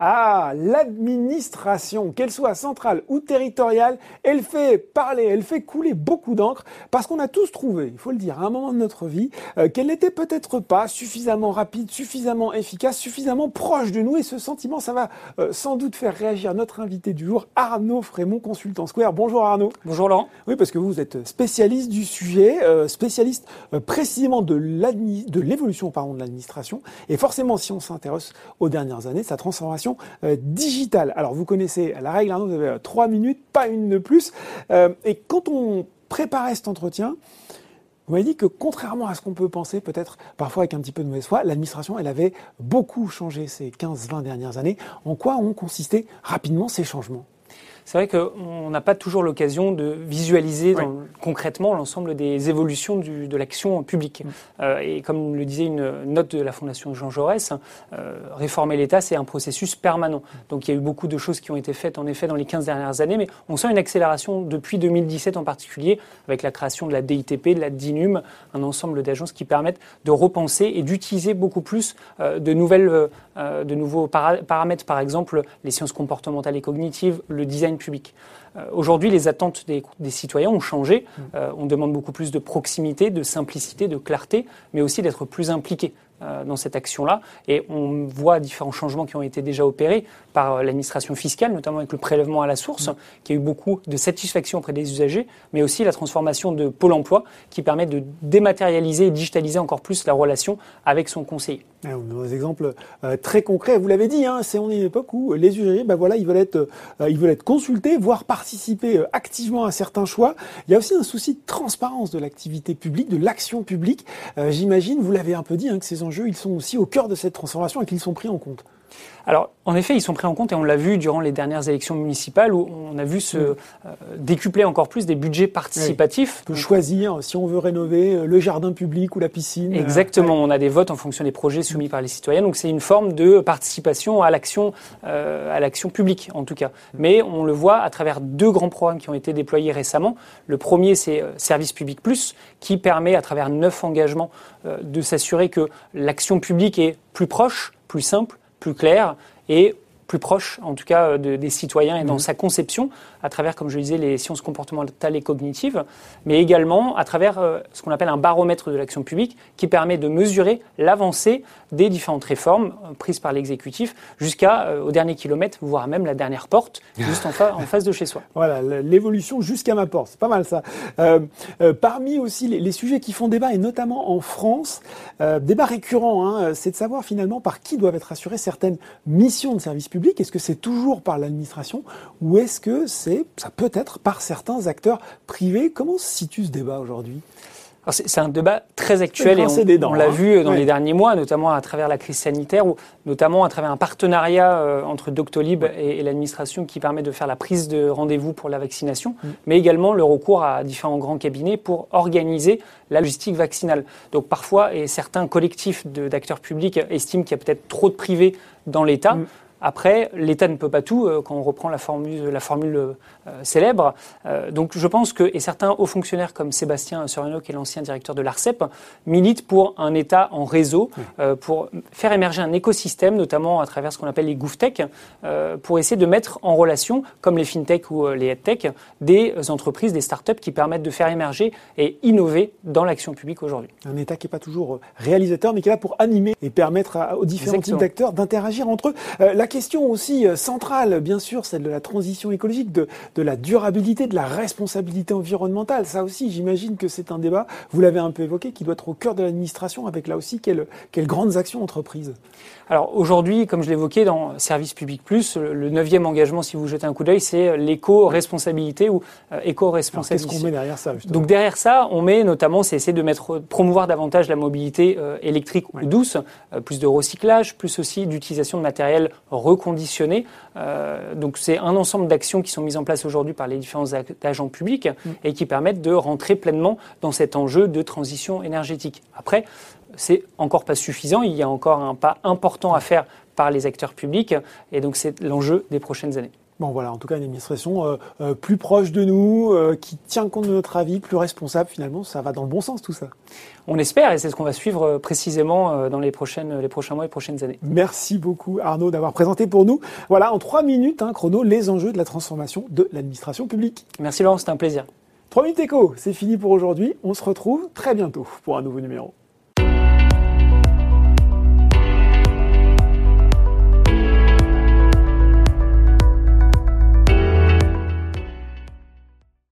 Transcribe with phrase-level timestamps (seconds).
[0.00, 6.64] ça, l'administration, qu'elle soit centrale ou territoriale, elle fait parler, elle fait couler beaucoup d'encre
[6.92, 9.30] parce qu'on a tous trouvé, il faut le dire, à un moment de notre vie,
[9.56, 14.38] euh, qu'elle n'était peut-être pas suffisamment rapide, suffisamment efficace, suffisamment proche de nous et ce
[14.38, 15.10] sentiment, ça va
[15.40, 19.12] euh, sans doute faire réagir notre invité du jour, Arnaud Frémont, consultant Square.
[19.12, 19.70] Bonjour Arnaud.
[19.84, 20.28] Bonjour Laurent.
[20.46, 23.48] Oui, parce que vous êtes spécialiste du sujet, euh, spécialiste
[23.84, 29.87] précisément de l'évolution de l'administration et forcément si on s'intéresse aux dernières années, sa transformation
[30.22, 31.12] digitale.
[31.16, 34.32] Alors vous connaissez la règle, Arnaud, vous avez trois minutes, pas une de plus.
[34.70, 37.16] et quand on préparait cet entretien,
[38.08, 40.92] vous m'avez dit que contrairement à ce qu'on peut penser, peut-être parfois avec un petit
[40.92, 44.78] peu de mauvaise foi, l'administration, elle avait beaucoup changé ces 15-20 dernières années.
[45.04, 47.26] En quoi ont consisté rapidement ces changements?
[47.88, 50.76] C'est vrai qu'on n'a pas toujours l'occasion de visualiser
[51.22, 54.24] concrètement l'ensemble des évolutions de l'action publique.
[54.24, 54.28] Mm.
[54.60, 57.54] Euh, et comme le disait une note de la Fondation Jean Jaurès,
[57.94, 60.22] euh, réformer l'État, c'est un processus permanent.
[60.50, 62.34] Donc il y a eu beaucoup de choses qui ont été faites en effet dans
[62.34, 66.50] les 15 dernières années, mais on sent une accélération depuis 2017 en particulier, avec la
[66.50, 68.20] création de la DITP, de la DINUM,
[68.52, 73.74] un ensemble d'agences qui permettent de repenser et d'utiliser beaucoup plus euh, de, nouvelles, de
[73.74, 77.77] nouveaux paramètres, par exemple les sciences comportementales et cognitives, le design
[78.56, 81.04] Euh, aujourd'hui, les attentes des, citoyens ont changé.
[81.06, 81.22] Mmh.
[81.34, 85.50] Euh, on demande beaucoup plus de proximité, de simplicité, de clarté, mais aussi d'être plus
[85.50, 87.20] impliqué dans cette action-là.
[87.46, 91.92] Et on voit différents changements qui ont été déjà opérés par l'administration fiscale, notamment avec
[91.92, 92.94] le prélèvement à la source, mmh.
[93.24, 96.92] qui a eu beaucoup de satisfaction auprès des usagers, mais aussi la transformation de Pôle
[96.92, 101.64] emploi, qui permet de dématérialiser et digitaliser encore plus la relation avec son conseiller.
[101.84, 101.90] Ah,
[102.24, 103.78] des exemples euh, très concrets.
[103.78, 106.26] Vous l'avez dit, hein, c'est on est une époque où les usagers, ben voilà, ils
[106.26, 106.68] veulent être,
[107.00, 110.34] euh, ils veulent être consultés, voire participer euh, activement à certains choix.
[110.66, 114.04] Il y a aussi un souci de transparence de l'activité publique, de l'action publique.
[114.50, 117.14] J'imagine, vous l'avez un peu dit, hein, que ces ils sont aussi au cœur de
[117.14, 118.64] cette transformation et qu'ils sont pris en compte.
[119.28, 121.68] Alors, en effet, ils sont pris en compte et on l'a vu durant les dernières
[121.68, 123.54] élections municipales où on a vu se euh,
[124.16, 126.40] décupler encore plus des budgets participatifs.
[126.44, 129.74] On peut choisir si on veut rénover euh, le jardin public ou la piscine.
[129.74, 132.70] Exactement, on a des votes en fonction des projets soumis par les citoyens, donc c'est
[132.70, 134.72] une forme de participation à l'action,
[135.04, 136.70] euh, à l'action publique en tout cas.
[136.94, 140.16] Mais on le voit à travers deux grands programmes qui ont été déployés récemment.
[140.46, 144.30] Le premier, c'est Service Public Plus, qui permet à travers neuf engagements
[144.64, 149.16] de s'assurer que l'action publique est plus proche, plus simple, plus clair
[149.48, 149.74] et
[150.08, 152.20] plus proche, en tout cas, euh, des citoyens et dans mmh.
[152.20, 152.88] sa conception,
[153.22, 155.84] à travers, comme je disais, les sciences comportementales et cognitives,
[156.24, 159.98] mais également à travers euh, ce qu'on appelle un baromètre de l'action publique qui permet
[159.98, 166.06] de mesurer l'avancée des différentes réformes euh, prises par l'exécutif jusqu'au dernier kilomètre, voire même
[166.06, 168.22] la dernière porte, juste en, face de chez soi.
[168.34, 170.62] Voilà, l'évolution jusqu'à ma porte, c'est pas mal ça.
[171.82, 174.80] parmi aussi les, sujets qui font débat, et notamment en France,
[175.20, 179.60] débat récurrent, hein, c'est de savoir finalement par qui doivent être assurées certaines missions de
[179.60, 181.82] service public est-ce que c'est toujours par l'administration
[182.20, 185.70] ou est-ce que c'est, ça peut être par certains acteurs privés?
[185.70, 187.20] Comment se situe ce débat aujourd'hui?
[187.90, 189.46] C'est un débat très actuel et
[189.82, 190.10] on, l'a hein.
[190.10, 192.76] vu dans les derniers mois, notamment à travers la crise sanitaire ou
[193.06, 197.36] notamment à travers un partenariat euh, entre Doctolib et, l'administration qui permet de faire la
[197.36, 199.28] prise de rendez-vous pour la vaccination, mm.
[199.46, 202.60] mais également le recours à différents grands cabinets pour organiser
[202.90, 203.84] la logistique vaccinale.
[204.12, 208.36] Donc parfois, et certains collectifs d'acteurs publics estiment qu'il y a peut-être trop de privés
[208.66, 209.16] dans l'État.
[209.60, 212.94] Après, l'État ne peut pas tout euh, quand on reprend la formule, la formule euh,
[213.42, 213.94] célèbre.
[214.26, 217.82] Euh, donc je pense que, et certains hauts fonctionnaires comme Sébastien Sorino, qui est l'ancien
[217.82, 218.64] directeur de l'ARCEP,
[219.06, 220.90] militent pour un État en réseau,
[221.40, 224.82] pour faire émerger un écosystème, notamment à travers ce qu'on appelle les GoufTech,
[225.62, 228.68] pour essayer de mettre en relation, comme les FinTech ou les EdTech,
[229.00, 233.70] des entreprises, des startups qui permettent de faire émerger et innover dans l'action publique aujourd'hui.
[233.86, 236.98] Un État qui n'est pas toujours réalisateur, mais qui est là pour animer et permettre
[237.18, 238.94] aux différents types d'acteurs d'interagir entre eux.
[239.18, 242.86] La question aussi euh, centrale, bien sûr, celle de la transition écologique, de,
[243.16, 245.86] de la durabilité, de la responsabilité environnementale.
[245.86, 248.88] Ça aussi, j'imagine que c'est un débat, vous l'avez un peu évoqué, qui doit être
[248.88, 252.14] au cœur de l'administration, avec là aussi quelles, quelles grandes actions entreprises
[252.70, 256.86] alors aujourd'hui, comme je l'évoquais dans Service Public Plus, le neuvième engagement, si vous jetez
[256.86, 259.02] un coup d'œil, c'est l'éco-responsabilité ou
[259.32, 260.28] euh, éco-responsabilité.
[260.28, 263.38] Qu'est-ce qu'on met derrière ça Donc derrière ça, on met notamment, c'est essayer de mettre,
[263.38, 266.18] promouvoir davantage la mobilité euh, électrique ou douce,
[266.52, 270.26] euh, plus de recyclage, plus aussi d'utilisation de matériel reconditionné.
[271.14, 273.92] donc c'est un ensemble d'actions qui sont mises en place aujourd'hui par les différents
[274.22, 275.10] agents publics mm.
[275.24, 279.02] et qui permettent de rentrer pleinement dans cet enjeu de transition énergétique.
[279.16, 279.44] Après,
[279.96, 281.22] c'est encore pas suffisant.
[281.22, 283.04] Il y a encore un pas important à faire
[283.36, 284.34] par les acteurs publics.
[284.72, 286.32] Et donc, c'est l'enjeu des prochaines années.
[286.60, 289.96] Bon voilà, en tout cas une administration euh, euh, plus proche de nous, euh, qui
[289.96, 292.92] tient compte de notre avis, plus responsable finalement, ça va dans le bon sens tout
[292.92, 293.10] ça.
[293.68, 297.04] On espère et c'est ce qu'on va suivre précisément dans les, prochaines, les prochains mois
[297.04, 297.60] et prochaines années.
[297.62, 301.92] Merci beaucoup Arnaud d'avoir présenté pour nous, voilà en trois minutes, hein, chrono, les enjeux
[301.92, 303.86] de la transformation de l'administration publique.
[304.00, 304.84] Merci Laurent, c'était un plaisir.
[305.30, 308.80] 3 minutes écho, c'est fini pour aujourd'hui, on se retrouve très bientôt pour un nouveau
[308.80, 309.12] numéro.